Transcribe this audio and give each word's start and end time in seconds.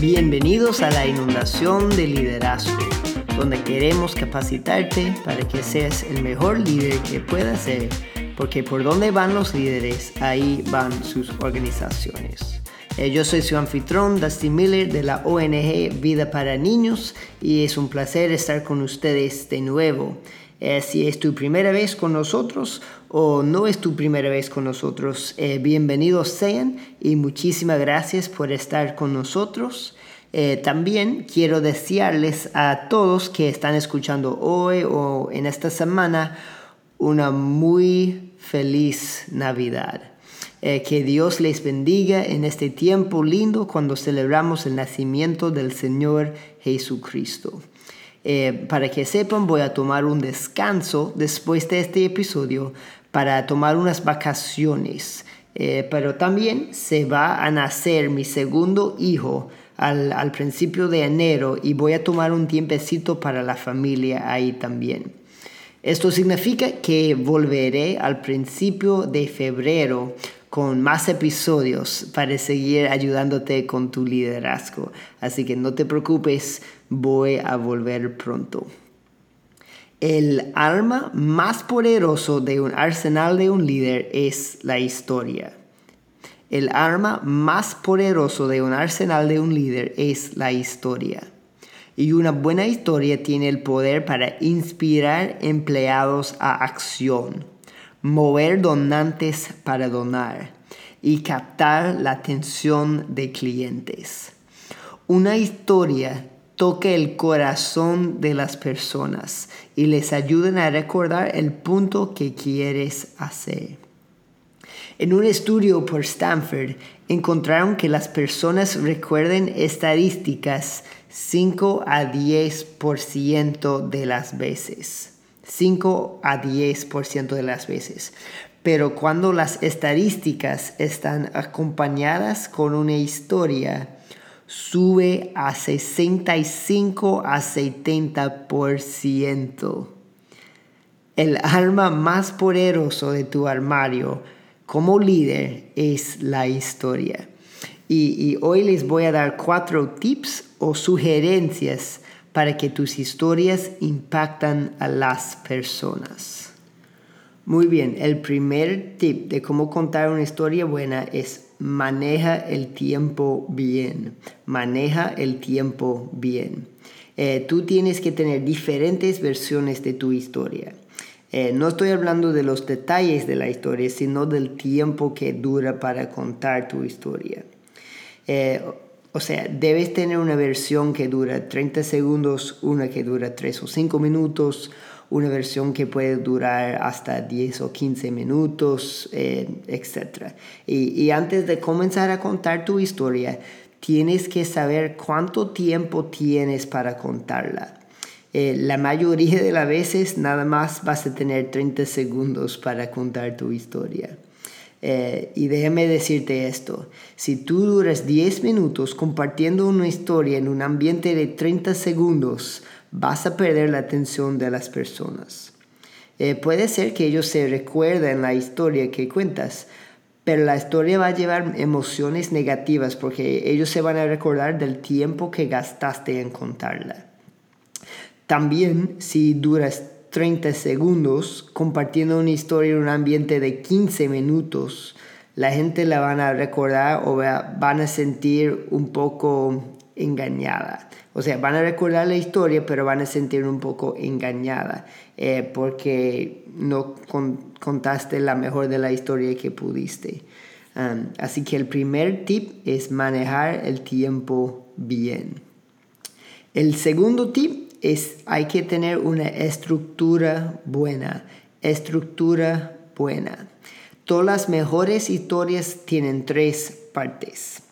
Bienvenidos 0.00 0.80
a 0.80 0.90
la 0.90 1.06
inundación 1.06 1.90
de 1.90 2.06
liderazgo, 2.06 2.82
donde 3.36 3.62
queremos 3.62 4.14
capacitarte 4.14 5.14
para 5.26 5.46
que 5.46 5.62
seas 5.62 6.04
el 6.04 6.22
mejor 6.22 6.58
líder 6.58 6.98
que 7.00 7.20
puedas 7.20 7.60
ser, 7.60 7.90
porque 8.34 8.62
por 8.62 8.82
donde 8.82 9.10
van 9.10 9.34
los 9.34 9.54
líderes, 9.54 10.14
ahí 10.22 10.64
van 10.70 11.04
sus 11.04 11.28
organizaciones. 11.40 12.62
Eh, 12.96 13.10
yo 13.10 13.26
soy 13.26 13.42
su 13.42 13.58
anfitrión, 13.58 14.18
Dusty 14.22 14.48
Miller, 14.48 14.90
de 14.90 15.02
la 15.02 15.18
ONG 15.18 16.00
Vida 16.00 16.30
para 16.30 16.56
Niños, 16.56 17.14
y 17.42 17.64
es 17.64 17.76
un 17.76 17.90
placer 17.90 18.32
estar 18.32 18.64
con 18.64 18.80
ustedes 18.80 19.50
de 19.50 19.60
nuevo. 19.60 20.16
Eh, 20.60 20.82
si 20.82 21.08
es 21.08 21.18
tu 21.18 21.34
primera 21.34 21.72
vez 21.72 21.96
con 21.96 22.12
nosotros 22.12 22.82
o 23.08 23.42
no 23.42 23.66
es 23.66 23.78
tu 23.78 23.96
primera 23.96 24.28
vez 24.28 24.50
con 24.50 24.64
nosotros, 24.64 25.32
eh, 25.38 25.58
bienvenidos 25.58 26.28
sean 26.28 26.76
y 27.00 27.16
muchísimas 27.16 27.80
gracias 27.80 28.28
por 28.28 28.52
estar 28.52 28.94
con 28.94 29.14
nosotros. 29.14 29.96
Eh, 30.34 30.60
también 30.62 31.24
quiero 31.32 31.62
desearles 31.62 32.50
a 32.52 32.88
todos 32.90 33.30
que 33.30 33.48
están 33.48 33.74
escuchando 33.74 34.38
hoy 34.38 34.84
o 34.84 35.30
en 35.32 35.46
esta 35.46 35.70
semana 35.70 36.36
una 36.98 37.30
muy 37.30 38.34
feliz 38.38 39.24
Navidad. 39.32 40.02
que 40.60 41.02
Dios 41.02 41.40
les 41.40 41.64
bendiga 41.64 42.22
en 42.22 42.44
este 42.44 42.68
tiempo 42.68 43.24
lindo 43.24 43.66
cuando 43.66 43.96
celebramos 43.96 44.66
el 44.66 44.76
nacimiento 44.76 45.50
del 45.50 45.72
Señor 45.72 46.34
Jesucristo. 46.60 47.62
Eh, 48.22 48.66
para 48.68 48.90
que 48.90 49.04
sepan, 49.04 49.46
voy 49.46 49.62
a 49.62 49.72
tomar 49.72 50.04
un 50.04 50.20
descanso 50.20 51.12
después 51.16 51.68
de 51.68 51.80
este 51.80 52.04
episodio 52.04 52.74
para 53.10 53.46
tomar 53.46 53.76
unas 53.76 54.04
vacaciones. 54.04 55.24
Eh, 55.54 55.86
pero 55.90 56.14
también 56.14 56.72
se 56.72 57.04
va 57.04 57.44
a 57.44 57.50
nacer 57.50 58.08
mi 58.10 58.24
segundo 58.24 58.96
hijo 58.98 59.48
al, 59.76 60.12
al, 60.12 60.30
principio 60.30 60.88
de 60.88 61.04
enero 61.04 61.56
y 61.60 61.74
voy 61.74 61.94
a 61.94 62.04
tomar 62.04 62.32
un 62.32 62.46
tiempecito 62.46 63.18
para 63.18 63.42
la 63.42 63.56
familia 63.56 64.30
ahí 64.30 64.52
también. 64.52 65.12
Esto 65.82 66.10
significa 66.10 66.72
que 66.82 67.14
volveré 67.14 67.96
al 67.98 68.20
principio 68.20 69.02
de 69.02 69.26
febrero 69.26 70.14
con 70.50 70.82
más 70.82 71.08
episodios 71.08 72.06
para 72.12 72.36
seguir 72.36 72.88
ayudándote 72.88 73.66
con 73.66 73.92
tu 73.92 74.04
liderazgo. 74.04 74.90
Así 75.20 75.44
que 75.44 75.54
no 75.54 75.74
te 75.74 75.84
preocupes, 75.84 76.62
voy 76.88 77.38
a 77.38 77.54
volver 77.56 78.16
pronto. 78.16 78.66
El 80.00 80.50
arma 80.56 81.12
más 81.14 81.62
poderoso 81.62 82.40
de 82.40 82.60
un 82.60 82.74
arsenal 82.74 83.38
de 83.38 83.48
un 83.48 83.64
líder 83.64 84.10
es 84.12 84.58
la 84.64 84.80
historia. 84.80 85.52
El 86.50 86.68
arma 86.70 87.20
más 87.22 87.76
poderoso 87.76 88.48
de 88.48 88.60
un 88.60 88.72
arsenal 88.72 89.28
de 89.28 89.38
un 89.38 89.54
líder 89.54 89.94
es 89.96 90.36
la 90.36 90.50
historia. 90.50 91.22
Y 91.94 92.12
una 92.12 92.32
buena 92.32 92.66
historia 92.66 93.22
tiene 93.22 93.48
el 93.48 93.62
poder 93.62 94.04
para 94.04 94.36
inspirar 94.40 95.38
empleados 95.42 96.34
a 96.40 96.64
acción 96.64 97.44
mover 98.02 98.60
donantes 98.60 99.50
para 99.62 99.88
donar 99.88 100.50
y 101.02 101.22
captar 101.22 102.00
la 102.00 102.12
atención 102.12 103.06
de 103.08 103.32
clientes. 103.32 104.32
Una 105.06 105.36
historia 105.36 106.28
toca 106.56 106.90
el 106.90 107.16
corazón 107.16 108.20
de 108.20 108.34
las 108.34 108.56
personas 108.56 109.48
y 109.76 109.86
les 109.86 110.12
ayuda 110.12 110.66
a 110.66 110.70
recordar 110.70 111.34
el 111.34 111.52
punto 111.52 112.14
que 112.14 112.34
quieres 112.34 113.14
hacer. 113.18 113.78
En 114.98 115.14
un 115.14 115.24
estudio 115.24 115.86
por 115.86 116.02
Stanford 116.02 116.76
encontraron 117.08 117.76
que 117.76 117.88
las 117.88 118.08
personas 118.08 118.76
recuerden 118.76 119.50
estadísticas 119.56 120.84
5 121.08 121.84
a 121.86 122.12
10% 122.12 123.88
de 123.88 124.06
las 124.06 124.36
veces. 124.36 125.09
5 125.50 126.20
a 126.22 126.40
10% 126.40 127.34
de 127.34 127.42
las 127.42 127.66
veces. 127.66 128.12
Pero 128.62 128.94
cuando 128.94 129.32
las 129.32 129.60
estadísticas 129.62 130.74
están 130.78 131.30
acompañadas 131.34 132.48
con 132.48 132.74
una 132.74 132.96
historia, 132.96 133.98
sube 134.46 135.32
a 135.34 135.54
65 135.54 137.22
a 137.24 137.40
70%. 137.40 139.86
El 141.16 141.38
arma 141.42 141.90
más 141.90 142.30
poderoso 142.32 143.10
de 143.12 143.24
tu 143.24 143.48
armario 143.48 144.22
como 144.66 144.98
líder 144.98 145.72
es 145.74 146.22
la 146.22 146.46
historia. 146.46 147.30
Y, 147.88 148.24
y 148.24 148.36
hoy 148.40 148.62
les 148.62 148.86
voy 148.86 149.04
a 149.04 149.12
dar 149.12 149.36
cuatro 149.36 149.90
tips 149.90 150.44
o 150.58 150.76
sugerencias 150.76 152.02
para 152.32 152.56
que 152.56 152.70
tus 152.70 152.98
historias 152.98 153.72
impactan 153.80 154.74
a 154.78 154.88
las 154.88 155.36
personas. 155.36 156.52
Muy 157.44 157.66
bien, 157.66 157.96
el 157.98 158.20
primer 158.20 158.96
tip 158.98 159.28
de 159.28 159.42
cómo 159.42 159.70
contar 159.70 160.10
una 160.10 160.22
historia 160.22 160.64
buena 160.64 161.02
es 161.02 161.46
maneja 161.58 162.36
el 162.36 162.68
tiempo 162.68 163.46
bien. 163.48 164.14
Maneja 164.46 165.08
el 165.08 165.40
tiempo 165.40 166.08
bien. 166.12 166.68
Eh, 167.16 167.44
tú 167.48 167.62
tienes 167.62 168.00
que 168.00 168.12
tener 168.12 168.44
diferentes 168.44 169.20
versiones 169.20 169.82
de 169.82 169.94
tu 169.94 170.12
historia. 170.12 170.74
Eh, 171.32 171.52
no 171.52 171.68
estoy 171.68 171.90
hablando 171.90 172.32
de 172.32 172.42
los 172.42 172.66
detalles 172.66 173.26
de 173.26 173.36
la 173.36 173.48
historia, 173.48 173.88
sino 173.90 174.26
del 174.26 174.56
tiempo 174.56 175.14
que 175.14 175.32
dura 175.32 175.78
para 175.78 176.10
contar 176.10 176.66
tu 176.66 176.82
historia. 176.82 177.44
Eh, 178.26 178.60
o 179.12 179.20
sea, 179.20 179.48
debes 179.48 179.92
tener 179.92 180.18
una 180.18 180.36
versión 180.36 180.92
que 180.92 181.08
dura 181.08 181.48
30 181.48 181.82
segundos, 181.82 182.58
una 182.62 182.88
que 182.88 183.02
dura 183.02 183.34
3 183.34 183.64
o 183.64 183.66
5 183.66 183.98
minutos, 183.98 184.70
una 185.10 185.28
versión 185.28 185.72
que 185.72 185.86
puede 185.86 186.16
durar 186.16 186.80
hasta 186.80 187.20
10 187.20 187.62
o 187.62 187.72
15 187.72 188.12
minutos, 188.12 189.08
eh, 189.12 189.48
etc. 189.66 190.34
Y, 190.66 191.10
antes 191.10 191.46
de 191.48 191.58
comenzar 191.58 192.10
a 192.10 192.20
contar 192.20 192.64
tu 192.64 192.78
historia, 192.78 193.40
tienes 193.80 194.28
que 194.28 194.44
saber 194.44 194.96
cuánto 194.96 195.50
tiempo 195.50 196.04
tienes 196.04 196.66
para 196.66 196.96
contarla. 196.96 197.80
Eh, 198.32 198.54
la 198.56 198.78
mayoría 198.78 199.42
de 199.42 199.50
las 199.50 199.66
veces 199.66 200.16
nada 200.18 200.44
más 200.44 200.84
vas 200.84 201.04
a 201.06 201.14
tener 201.16 201.50
30 201.50 201.84
segundos 201.84 202.58
para 202.58 202.92
contar 202.92 203.36
tu 203.36 203.50
historia. 203.50 204.16
Eh, 204.82 205.32
y 205.34 205.48
déjame 205.48 205.86
decirte 205.86 206.48
esto, 206.48 206.88
si 207.16 207.36
tú 207.36 207.66
duras 207.66 208.06
10 208.06 208.42
minutos 208.42 208.94
compartiendo 208.94 209.66
una 209.68 209.86
historia 209.86 210.38
en 210.38 210.48
un 210.48 210.62
ambiente 210.62 211.14
de 211.14 211.26
30 211.26 211.74
segundos, 211.74 212.62
vas 212.90 213.26
a 213.26 213.36
perder 213.36 213.70
la 213.70 213.78
atención 213.78 214.38
de 214.38 214.50
las 214.50 214.70
personas. 214.70 215.52
Eh, 216.18 216.34
puede 216.34 216.68
ser 216.68 216.94
que 216.94 217.06
ellos 217.06 217.26
se 217.26 217.46
recuerden 217.48 218.22
la 218.22 218.34
historia 218.34 218.90
que 218.90 219.08
cuentas, 219.08 219.66
pero 220.24 220.44
la 220.44 220.56
historia 220.56 220.98
va 220.98 221.06
a 221.06 221.14
llevar 221.14 221.54
emociones 221.56 222.32
negativas 222.32 222.96
porque 222.96 223.50
ellos 223.50 223.70
se 223.70 223.80
van 223.80 223.96
a 223.96 224.06
recordar 224.06 224.58
del 224.58 224.78
tiempo 224.78 225.30
que 225.30 225.46
gastaste 225.46 226.20
en 226.20 226.30
contarla. 226.30 227.06
También 228.26 228.96
si 228.98 229.34
duras 229.34 229.89
30 230.10 230.52
segundos 230.54 231.48
compartiendo 231.52 232.18
una 232.18 232.30
historia 232.30 232.72
en 232.72 232.78
un 232.78 232.88
ambiente 232.88 233.40
de 233.40 233.62
15 233.62 234.08
minutos, 234.08 234.96
la 235.36 235.52
gente 235.52 235.84
la 235.84 236.00
van 236.00 236.20
a 236.20 236.32
recordar 236.32 237.02
o 237.04 237.16
van 237.16 237.80
a 237.80 237.86
sentir 237.86 238.66
un 238.70 238.90
poco 238.90 239.64
engañada. 239.96 240.88
O 241.12 241.22
sea, 241.22 241.38
van 241.38 241.54
a 241.54 241.62
recordar 241.62 242.06
la 242.06 242.16
historia, 242.16 242.64
pero 242.66 242.84
van 242.84 243.00
a 243.00 243.06
sentir 243.06 243.44
un 243.44 243.60
poco 243.60 243.94
engañada 243.96 244.86
eh, 245.16 245.42
porque 245.42 246.44
no 246.54 246.94
contaste 247.58 248.20
la 248.20 248.34
mejor 248.34 248.68
de 248.68 248.78
la 248.78 248.92
historia 248.92 249.36
que 249.36 249.50
pudiste. 249.50 250.22
Um, 250.76 251.08
así 251.18 251.42
que 251.42 251.56
el 251.56 251.66
primer 251.66 252.24
tip 252.24 252.66
es 252.66 252.90
manejar 252.90 253.66
el 253.66 253.80
tiempo 253.80 254.66
bien. 254.76 255.42
El 256.54 256.74
segundo 256.76 257.30
tip 257.30 257.69
es, 257.80 258.18
hay 258.26 258.46
que 258.46 258.62
tener 258.62 258.98
una 258.98 259.28
estructura 259.28 260.60
buena, 260.64 261.24
estructura 261.62 262.78
buena. 262.96 263.48
Todas 264.04 264.26
las 264.26 264.48
mejores 264.48 265.10
historias 265.10 265.78
tienen 265.84 266.26
tres 266.26 266.76
partes. 266.92 267.62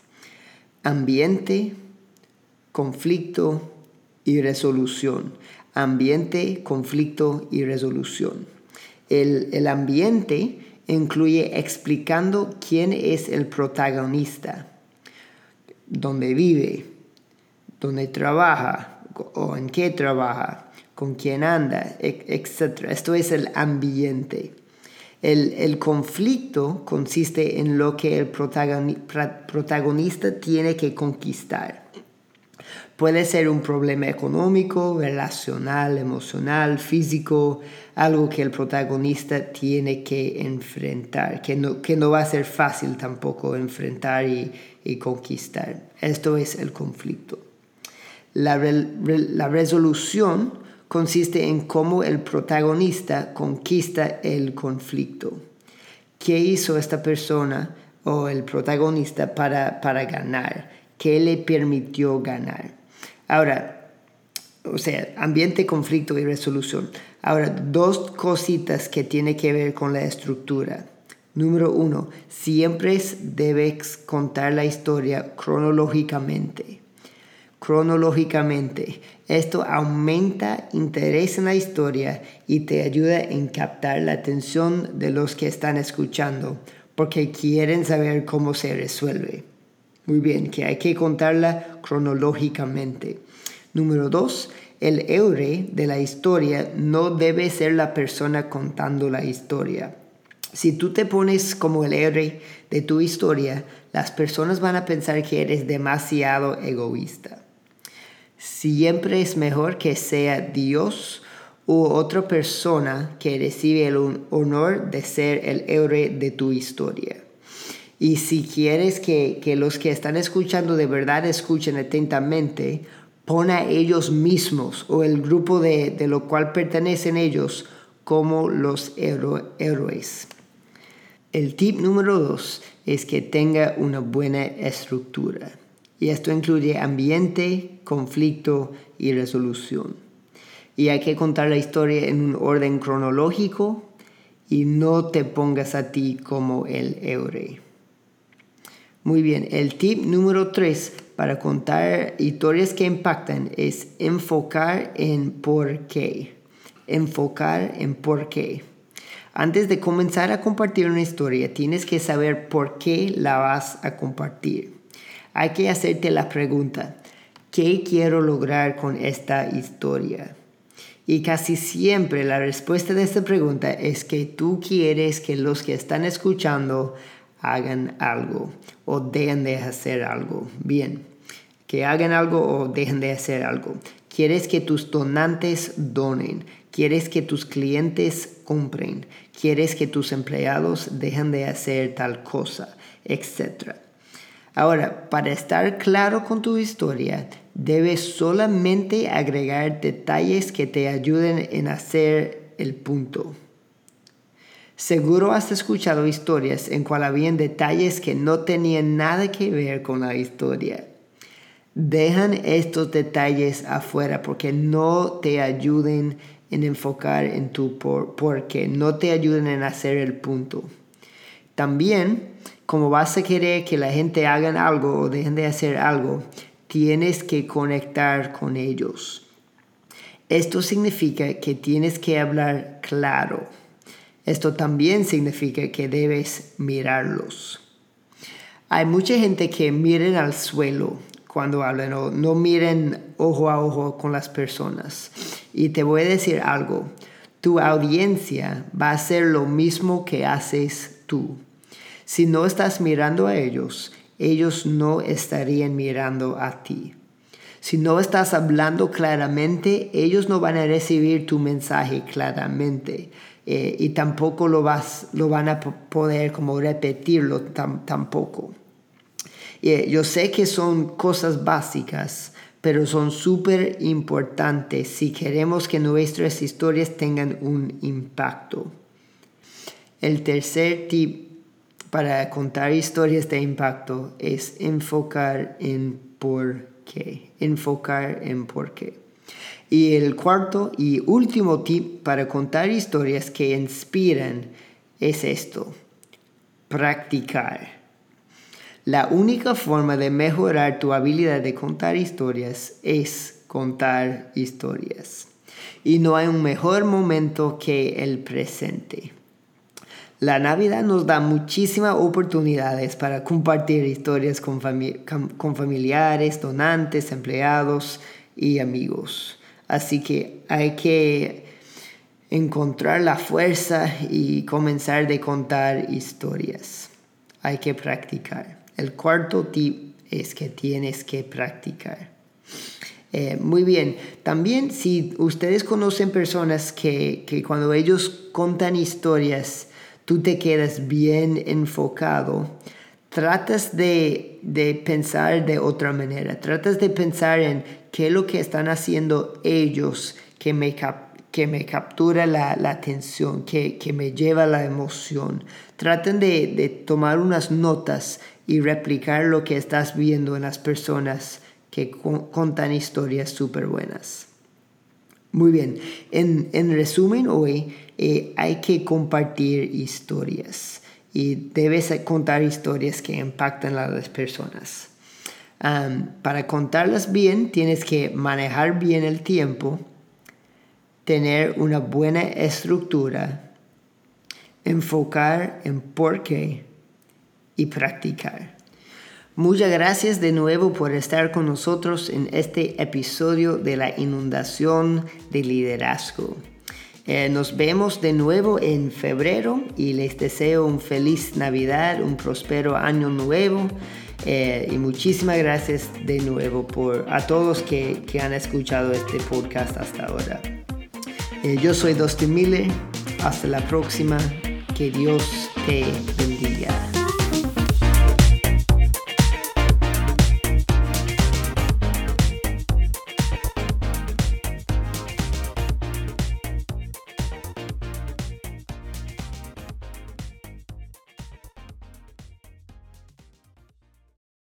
Ambiente, 0.83 1.75
conflicto 2.73 3.71
y 4.25 4.41
resolución. 4.41 5.35
Ambiente, 5.75 6.63
conflicto 6.63 7.49
y 7.51 7.65
resolución. 7.65 8.47
El, 9.09 9.49
el 9.53 9.67
ambiente 9.67 10.61
incluye 10.87 11.59
explicando 11.59 12.57
quién 12.67 12.93
es 12.93 13.29
el 13.29 13.47
protagonista, 13.47 14.69
dónde 15.87 16.35
vive, 16.35 16.87
dónde 17.81 18.07
trabaja, 18.07 18.98
o 19.35 19.57
en 19.57 19.69
qué 19.69 19.91
trabaja, 19.91 20.71
con 20.95 21.15
quién 21.15 21.45
anda, 21.45 21.97
etc. 22.01 22.87
Esto 22.89 23.15
es 23.15 23.33
el 23.33 23.51
ambiente. 23.55 24.55
El, 25.21 25.79
conflicto 25.79 26.85
consiste 26.85 27.59
en 27.59 27.77
lo 27.77 27.97
que 27.97 28.19
el 28.19 28.29
protagonista 28.29 30.39
tiene 30.39 30.77
que 30.77 30.95
conquistar. 30.95 31.89
Puede 32.97 33.25
ser 33.25 33.49
un 33.49 33.61
problema 33.61 34.09
económico, 34.09 34.99
relacional, 34.99 35.99
emocional, 35.99 36.79
físico, 36.79 37.61
algo 37.95 38.29
que 38.29 38.43
el 38.43 38.51
protagonista 38.51 39.53
tiene 39.53 40.03
que 40.03 40.43
enfrentar, 40.43 41.43
que 41.43 41.57
no, 41.57 41.81
que 41.81 41.97
no 41.97 42.11
va 42.11 42.21
a 42.21 42.25
ser 42.25 42.45
fácil 42.45 42.97
tampoco 42.97 43.55
enfrentar 43.55 44.27
y, 44.27 44.53
conquistar. 44.99 45.91
Esto 46.01 46.37
es 46.37 46.59
el 46.59 46.73
conflicto. 46.73 47.48
La, 48.39 48.57
la 48.57 49.49
resolución 49.49 50.53
consiste 50.87 51.49
en 51.49 51.63
cómo 51.63 52.05
el 52.05 52.21
protagonista 52.21 53.35
conquista 53.35 54.21
el 54.23 54.55
conflicto. 54.55 55.33
¿Qué 56.21 56.39
hizo 56.39 56.79
esta 56.79 57.03
persona 57.03 57.75
o 58.05 58.29
el 58.29 58.45
protagonista 58.45 59.35
para, 59.35 59.81
para 59.81 60.05
ganar? 60.05 60.71
¿Qué 60.99 61.19
le 61.19 61.37
permitió 61.39 62.21
ganar? 62.21 62.71
Ahora, 63.27 63.91
o 64.65 64.79
sea, 64.79 65.09
ambiente, 65.17 65.67
conflicto 65.67 66.17
y 66.17 66.25
resolución. 66.25 66.91
Ahora, 67.23 67.51
dos 67.51 68.13
cositas 68.13 68.89
que 68.89 69.03
tienen 69.03 69.37
que 69.37 69.53
ver 69.53 69.75
con 69.75 69.93
la 69.93 70.03
estructura. 70.03 70.87
Número 71.35 71.73
uno, 71.73 72.11
siempre 72.29 73.03
debes 73.21 73.97
contar 73.97 74.53
la 74.53 74.65
historia 74.65 75.35
cronológicamente. 75.35 76.83
Cronológicamente. 77.59 79.01
Esto 79.27 79.63
aumenta 79.65 80.69
interés 80.73 81.39
en 81.39 81.47
la 81.47 81.55
historia 81.55 82.23
y 82.47 82.61
te 82.61 82.83
ayuda 82.83 83.21
en 83.21 83.49
captar 83.49 84.01
la 84.01 84.13
atención 84.13 84.99
de 84.99 85.11
los 85.11 85.35
que 85.35 85.49
están 85.49 85.77
escuchando 85.77 86.59
porque 86.95 87.31
quieren 87.31 87.85
saber 87.85 88.25
cómo 88.25 88.55
se 88.55 88.75
resuelve. 88.75 89.45
Muy 90.07 90.21
bien, 90.21 90.51
que 90.51 90.65
hay 90.65 90.79
que 90.79 90.95
contarla 90.95 91.79
cronológicamente. 91.83 93.19
Número 93.73 94.09
dos, 94.09 94.51
el 94.81 95.05
héroe 95.09 95.69
de 95.71 95.87
la 95.87 95.99
historia 95.99 96.73
no 96.77 97.11
debe 97.11 97.51
ser 97.51 97.75
la 97.75 97.95
persona 97.95 98.49
contando 98.49 99.11
la 99.11 99.25
historia. 99.25 99.95
Si 100.53 100.73
tú 100.73 100.93
te 100.93 101.05
pones 101.05 101.55
como 101.55 101.85
el 101.85 101.93
héroe 101.93 102.41
de 102.71 102.81
tu 102.81 103.01
historia, 103.01 103.65
las 103.93 104.11
personas 104.11 104.61
van 104.61 104.77
a 104.77 104.85
pensar 104.85 105.23
que 105.23 105.43
eres 105.43 105.67
demasiado 105.67 106.59
egoísta. 106.59 107.45
Siempre 108.39 109.21
es 109.21 109.37
mejor 109.37 109.79
que 109.79 109.97
sea 109.97 110.41
Dios 110.41 111.23
u 111.67 111.83
otra 111.85 112.29
persona 112.29 113.17
que 113.19 113.39
recibe 113.39 113.87
el 113.89 113.97
honor 114.31 114.91
de 114.91 115.03
ser 115.03 115.41
el 115.45 115.65
héroe 115.69 116.09
de 116.09 116.31
tu 116.31 116.53
historia. 116.53 117.25
Y 117.99 118.17
si 118.17 118.45
quieres 118.45 119.01
que, 119.01 119.43
los 119.57 119.79
que 119.79 119.91
están 119.91 120.17
escuchando 120.17 120.77
de 120.77 120.87
verdad 120.87 121.27
escuchen 121.27 121.77
atentamente, 121.77 122.83
pon 123.25 123.51
a 123.51 123.65
ellos 123.65 124.13
mismos 124.13 124.87
o 124.89 125.03
el 125.03 125.21
grupo 125.21 125.59
de, 125.59 125.97
lo 126.07 126.29
cual 126.29 126.53
pertenecen 126.53 127.17
ellos 127.17 127.67
como 128.05 128.49
los 128.49 128.93
héroes. 128.97 130.29
El 131.33 131.57
tip 131.57 131.81
número 131.81 132.21
dos 132.21 132.63
es 132.87 133.05
que 133.05 133.21
tenga 133.21 133.75
una 133.77 133.99
buena 133.99 134.45
estructura. 134.45 135.51
Y 136.01 136.11
esto 136.11 136.33
incluye 136.33 136.79
ambiente, 136.79 137.81
conflicto 137.85 138.73
y 138.99 139.13
resolución. 139.13 139.97
Y 140.77 140.89
hay 140.89 141.01
que 141.01 141.17
contar 141.17 141.49
la 141.49 141.57
historia 141.57 142.07
en 142.07 142.21
un 142.21 142.37
orden 142.37 142.79
cronológico 142.79 143.83
y 144.49 144.65
no 144.65 145.07
te 145.07 145.25
pongas 145.25 145.75
a 145.75 145.91
ti 145.91 146.17
como 146.17 146.67
el 146.67 146.99
héroe. 147.03 147.61
Muy 149.03 149.23
bien, 149.23 149.49
el 149.51 149.75
tip 149.75 150.05
número 150.05 150.53
3 150.53 150.93
para 151.17 151.39
contar 151.39 152.15
historias 152.19 152.75
que 152.75 152.85
impactan 152.85 153.51
es 153.57 153.89
enfocar 153.99 154.93
en 154.97 155.33
por 155.33 155.87
qué. 155.89 156.37
Enfocar 156.87 157.75
en 157.79 157.95
por 157.95 158.29
qué. 158.29 158.63
Antes 159.35 159.69
de 159.69 159.81
comenzar 159.81 160.31
a 160.31 160.41
compartir 160.41 160.87
una 160.87 161.01
historia, 161.01 161.53
tienes 161.55 161.87
que 161.87 161.99
saber 161.99 162.49
por 162.49 162.79
qué 162.79 163.13
la 163.17 163.39
vas 163.39 163.79
a 163.85 163.97
compartir. 163.97 164.78
Hay 165.35 165.51
que 165.51 165.69
hacerte 165.69 166.11
la 166.11 166.29
pregunta, 166.29 166.97
¿qué 167.51 167.83
quiero 167.83 168.21
lograr 168.21 168.77
con 168.77 168.97
esta 168.97 169.49
historia? 169.49 170.35
Y 171.07 171.23
casi 171.23 171.57
siempre 171.57 172.23
la 172.25 172.39
respuesta 172.39 172.93
de 172.93 173.03
esta 173.03 173.23
pregunta 173.23 173.73
es 173.73 174.05
que 174.05 174.27
tú 174.27 174.61
quieres 174.61 175.21
que 175.21 175.37
los 175.37 175.63
que 175.63 175.73
están 175.73 176.05
escuchando 176.05 176.97
hagan 177.41 177.97
algo 177.99 178.53
o 178.85 179.01
dejen 179.01 179.43
de 179.45 179.57
hacer 179.57 180.03
algo. 180.05 180.49
Bien, 180.63 181.07
que 181.67 181.85
hagan 181.85 182.13
algo 182.13 182.47
o 182.47 182.69
dejen 182.69 183.01
de 183.01 183.13
hacer 183.13 183.43
algo. 183.43 183.77
Quieres 184.15 184.49
que 184.49 184.61
tus 184.61 184.91
donantes 184.91 185.75
donen. 185.77 186.45
Quieres 186.71 187.09
que 187.09 187.23
tus 187.23 187.47
clientes 187.47 188.39
compren. 188.45 189.07
Quieres 189.39 189.75
que 189.75 189.87
tus 189.87 190.13
empleados 190.13 190.99
dejen 190.99 191.31
de 191.31 191.45
hacer 191.47 191.95
tal 191.95 192.23
cosa, 192.23 192.77
etc. 193.05 193.77
Ahora, 194.59 195.09
para 195.09 195.31
estar 195.31 195.79
claro 195.79 196.25
con 196.25 196.43
tu 196.43 196.57
historia, 196.57 197.29
debes 197.55 198.17
solamente 198.17 199.09
agregar 199.09 199.81
detalles 199.81 200.51
que 200.51 200.67
te 200.67 200.89
ayuden 200.89 201.49
en 201.53 201.69
hacer 201.69 202.55
el 202.59 202.75
punto. 202.75 203.37
Seguro 204.75 205.31
has 205.31 205.53
escuchado 205.53 206.09
historias 206.09 206.69
en 206.69 206.83
cual 206.83 207.05
habían 207.05 207.37
detalles 207.37 208.01
que 208.01 208.17
no 208.17 208.41
tenían 208.41 208.97
nada 208.97 209.31
que 209.31 209.49
ver 209.49 209.83
con 209.83 210.01
la 210.01 210.17
historia. 210.17 210.89
Dejan 211.77 212.35
estos 212.45 212.91
detalles 212.91 213.65
afuera 213.65 214.23
porque 214.23 214.53
no 214.53 215.21
te 215.23 215.41
ayuden 215.41 216.19
en 216.51 216.65
enfocar 216.65 217.27
en 217.27 217.51
tu 217.51 217.79
por, 217.79 218.17
porque 218.17 218.67
no 218.67 218.97
te 218.97 219.13
ayuden 219.13 219.47
en 219.47 219.63
hacer 219.63 219.99
el 219.99 220.15
punto. 220.15 220.65
También, 221.55 222.37
como 222.69 222.91
vas 222.91 223.17
a 223.17 223.23
querer 223.23 223.65
que 223.65 223.79
la 223.79 223.91
gente 223.91 224.29
hagan 224.29 224.57
algo 224.57 225.01
o 225.01 225.09
dejen 225.09 225.35
de 225.35 225.47
hacer 225.47 225.79
algo, 225.79 226.23
tienes 226.69 227.25
que 227.25 227.49
conectar 227.49 228.33
con 228.33 228.57
ellos. 228.57 229.27
Esto 230.29 230.61
significa 230.61 231.35
que 231.41 231.55
tienes 231.55 231.99
que 231.99 232.21
hablar 232.21 232.81
claro 232.83 233.49
esto 234.29 234.53
también 234.53 235.07
significa 235.07 235.69
que 235.69 235.89
debes 235.89 236.53
mirarlos. 236.59 237.61
Hay 238.69 238.85
mucha 238.85 239.19
gente 239.19 239.49
que 239.49 239.73
miren 239.73 240.17
al 240.17 240.35
suelo 240.35 240.99
cuando 241.27 241.63
hablan 241.63 241.95
o 241.95 242.11
no 242.11 242.35
miren 242.35 243.15
ojo 243.17 243.49
a 243.49 243.59
ojo 243.59 243.97
con 243.97 244.13
las 244.13 244.29
personas. 244.29 245.13
Y 245.55 245.71
te 245.71 245.83
voy 245.83 246.03
a 246.03 246.09
decir 246.09 246.43
algo, 246.43 246.91
tu 247.41 247.59
audiencia 247.59 248.67
va 248.79 248.91
a 248.91 248.97
hacer 248.97 249.25
lo 249.25 249.47
mismo 249.47 250.05
que 250.05 250.27
haces 250.27 250.99
tú. 251.07 251.39
Si 252.09 252.25
no 252.25 252.47
estás 252.47 252.81
mirando 252.81 253.27
a 253.27 253.37
ellos, 253.37 253.93
ellos 254.19 254.65
no 254.65 255.03
estarían 255.03 255.77
mirando 255.77 256.39
a 256.41 256.63
ti. 256.63 256.95
Si 257.61 257.77
no 257.77 258.01
estás 258.01 258.33
hablando 258.33 258.91
claramente, 258.91 259.91
ellos 259.93 260.27
no 260.27 260.41
van 260.41 260.57
a 260.57 260.65
recibir 260.65 261.27
tu 261.27 261.39
mensaje 261.39 262.05
claramente. 262.11 263.11
Eh, 263.45 263.77
y 263.79 263.91
tampoco 263.91 264.49
lo, 264.49 264.63
vas, 264.63 265.09
lo 265.13 265.29
van 265.29 265.51
a 265.51 265.61
poder 265.61 266.33
como 266.33 266.59
repetirlo 266.59 267.43
tampoco. 267.43 268.55
Eh, 269.61 269.87
yo 269.91 270.03
sé 270.03 270.31
que 270.31 270.47
son 270.47 270.97
cosas 270.97 271.45
básicas, 271.45 272.33
pero 272.63 272.87
son 272.87 273.11
súper 273.11 273.77
importantes 273.81 274.89
si 274.89 275.13
queremos 275.13 275.69
que 275.69 275.79
nuestras 275.79 276.41
historias 276.41 276.97
tengan 276.97 277.37
un 277.43 277.79
impacto. 277.83 278.73
El 280.01 280.23
tercer 280.23 280.89
tip 280.89 281.28
para 281.91 282.29
contar 282.31 282.73
historias 282.73 283.29
de 283.29 283.41
impacto 283.41 284.15
es 284.19 284.57
enfocar 284.61 285.57
en 285.61 285.99
por 286.19 286.69
qué. 286.85 287.31
Enfocar 287.41 288.21
en 288.23 288.47
por 288.47 288.73
qué. 288.75 288.99
Y 289.71 289.95
el 289.95 290.17
cuarto 290.17 290.73
y 290.77 291.03
último 291.07 291.63
tip 291.63 292.03
para 292.03 292.29
contar 292.29 292.71
historias 292.71 293.31
que 293.31 293.57
inspiran 293.57 294.47
es 294.99 295.25
esto, 295.25 295.75
practicar. 296.69 297.79
La 298.85 299.09
única 299.09 299.55
forma 299.55 299.99
de 299.99 300.11
mejorar 300.11 300.79
tu 300.79 300.95
habilidad 300.95 301.43
de 301.43 301.55
contar 301.55 301.97
historias 301.97 302.77
es 302.83 303.41
contar 303.47 304.33
historias. 304.35 305.29
Y 305.85 305.99
no 305.99 306.17
hay 306.17 306.27
un 306.27 306.43
mejor 306.43 306.85
momento 306.85 307.59
que 307.59 308.03
el 308.03 308.19
presente. 308.19 309.18
La 310.21 310.41
Navidad 310.41 310.83
nos 310.83 311.07
da 311.07 311.21
muchísimas 311.21 311.95
oportunidades 311.95 312.97
para 312.97 313.23
compartir 313.23 313.85
historias 313.85 314.41
con, 314.41 314.61
familiares, 314.61 316.41
donantes, 316.41 317.13
empleados 317.13 318.01
y 318.35 318.59
amigos. 318.59 319.39
Así 319.69 320.03
que 320.03 320.43
hay 320.49 320.75
que 320.75 321.47
encontrar 322.31 323.01
la 323.03 323.15
fuerza 323.15 323.95
y 324.11 324.43
comenzar 324.43 325.07
de 325.07 325.21
contar 325.21 325.87
historias. 325.89 326.91
Hay 327.43 327.59
que 327.59 327.75
practicar. 327.75 328.65
El 328.77 328.95
cuarto 328.95 329.47
tip 329.47 329.95
es 330.11 330.35
que 330.35 330.49
tienes 330.49 331.05
que 331.05 331.23
practicar. 331.23 332.11
Eh, 333.13 333.39
muy 333.41 333.63
bien, 333.63 333.97
también 334.25 334.73
si 334.73 335.15
ustedes 335.19 335.63
conocen 335.63 336.11
personas 336.11 336.73
que, 336.73 337.25
que 337.25 337.45
cuando 337.45 337.73
ellos 337.73 338.29
contan 338.33 338.75
historias, 338.75 339.68
tú 340.09 340.23
te 340.23 340.39
quedas 340.39 340.89
bien 340.89 341.45
enfocado, 341.49 342.49
tratas 343.11 343.77
de, 343.77 344.39
de, 344.41 344.75
pensar 344.75 345.45
de 345.45 345.59
otra 345.59 345.93
manera, 345.93 346.41
tratas 346.41 346.81
de 346.81 346.89
pensar 346.89 347.41
en 347.41 347.63
qué 347.93 348.07
es 348.07 348.13
lo 348.15 348.27
que 348.27 348.41
están 348.41 348.69
haciendo 348.69 349.39
ellos 349.45 350.17
que 350.39 350.55
me, 350.55 350.75
que 351.31 351.47
me 351.47 351.67
captura 351.67 352.25
la, 352.25 352.57
la 352.57 352.71
atención, 352.71 353.45
que, 353.45 353.77
que, 353.77 353.93
me 353.93 354.13
lleva 354.13 354.47
la 354.47 354.65
emoción. 354.65 355.45
Traten 355.77 356.21
de, 356.21 356.55
de 356.57 356.71
tomar 356.71 357.19
unas 357.19 357.51
notas 357.51 358.21
y 358.47 358.63
replicar 358.63 359.27
lo 359.27 359.45
que 359.45 359.59
estás 359.59 359.95
viendo 359.95 360.37
en 360.37 360.43
las 360.43 360.59
personas 360.59 361.43
que 361.71 361.91
contan 361.91 362.73
historias 362.73 363.29
súper 363.29 363.67
buenas. 363.67 364.28
Muy 365.33 365.53
bien, 365.53 365.79
en, 366.11 366.49
en 366.53 366.73
resumen 366.73 367.29
hoy 367.29 367.75
eh, 367.99 368.33
hay 368.37 368.61
que 368.61 368.85
compartir 368.85 369.75
historias 369.75 370.83
y 371.13 371.35
debes 371.35 371.93
contar 372.05 372.43
historias 372.43 373.03
que 373.03 373.17
impactan 373.17 373.77
a 373.77 373.89
las 373.89 374.09
personas. 374.09 374.91
para 376.23 376.47
contarlas 376.47 377.11
bien 377.11 377.51
tienes 377.51 377.85
que 377.85 378.11
manejar 378.11 378.79
bien 378.79 379.03
el 379.03 379.23
tiempo, 379.23 379.81
tener 381.05 381.55
una 381.59 381.81
buena 381.81 382.23
estructura, 382.23 383.53
enfocar 384.65 385.61
en 385.65 385.81
por 385.81 386.23
qué 386.23 386.65
y 387.57 387.67
practicar. 387.67 388.58
Muchas 389.39 389.71
gracias 389.71 390.21
de 390.21 390.33
nuevo 390.33 390.73
por 390.73 390.91
estar 390.91 391.31
con 391.31 391.47
nosotros 391.47 392.11
en 392.11 392.29
este 392.33 392.83
episodio 392.83 393.57
de 393.57 393.77
la 393.77 393.97
inundación 393.97 395.05
de 395.31 395.45
liderazgo. 395.45 396.37
Eh, 397.07 397.29
nos 397.29 397.57
vemos 397.57 398.01
de 398.01 398.15
nuevo 398.15 398.59
en 398.61 398.91
febrero 398.91 399.63
y 399.77 399.93
les 399.93 400.19
deseo 400.19 400.67
un 400.67 400.81
feliz 400.81 401.37
Navidad, 401.37 402.03
un 402.03 402.17
próspero 402.17 402.77
año 402.77 403.11
nuevo. 403.11 403.69
Eh, 404.27 404.71
y 404.73 404.77
muchísimas 404.77 405.39
gracias 405.39 405.89
de 406.05 406.19
nuevo 406.19 406.67
por 406.67 407.07
a 407.09 407.25
todos 407.25 407.63
que, 407.63 408.03
que 408.11 408.21
han 408.21 408.33
escuchado 408.33 408.91
este 408.91 409.19
podcast 409.19 409.77
hasta 409.77 410.07
ahora. 410.07 410.43
Eh, 411.45 411.57
yo 411.63 411.75
soy 411.75 411.93
Dustin 411.93 412.35
Miller. 412.35 412.67
Hasta 413.23 413.47
la 413.47 413.61
próxima. 413.69 414.19
Que 414.77 414.91
Dios 414.91 415.49
te 415.65 415.85
bendiga. 416.17 416.48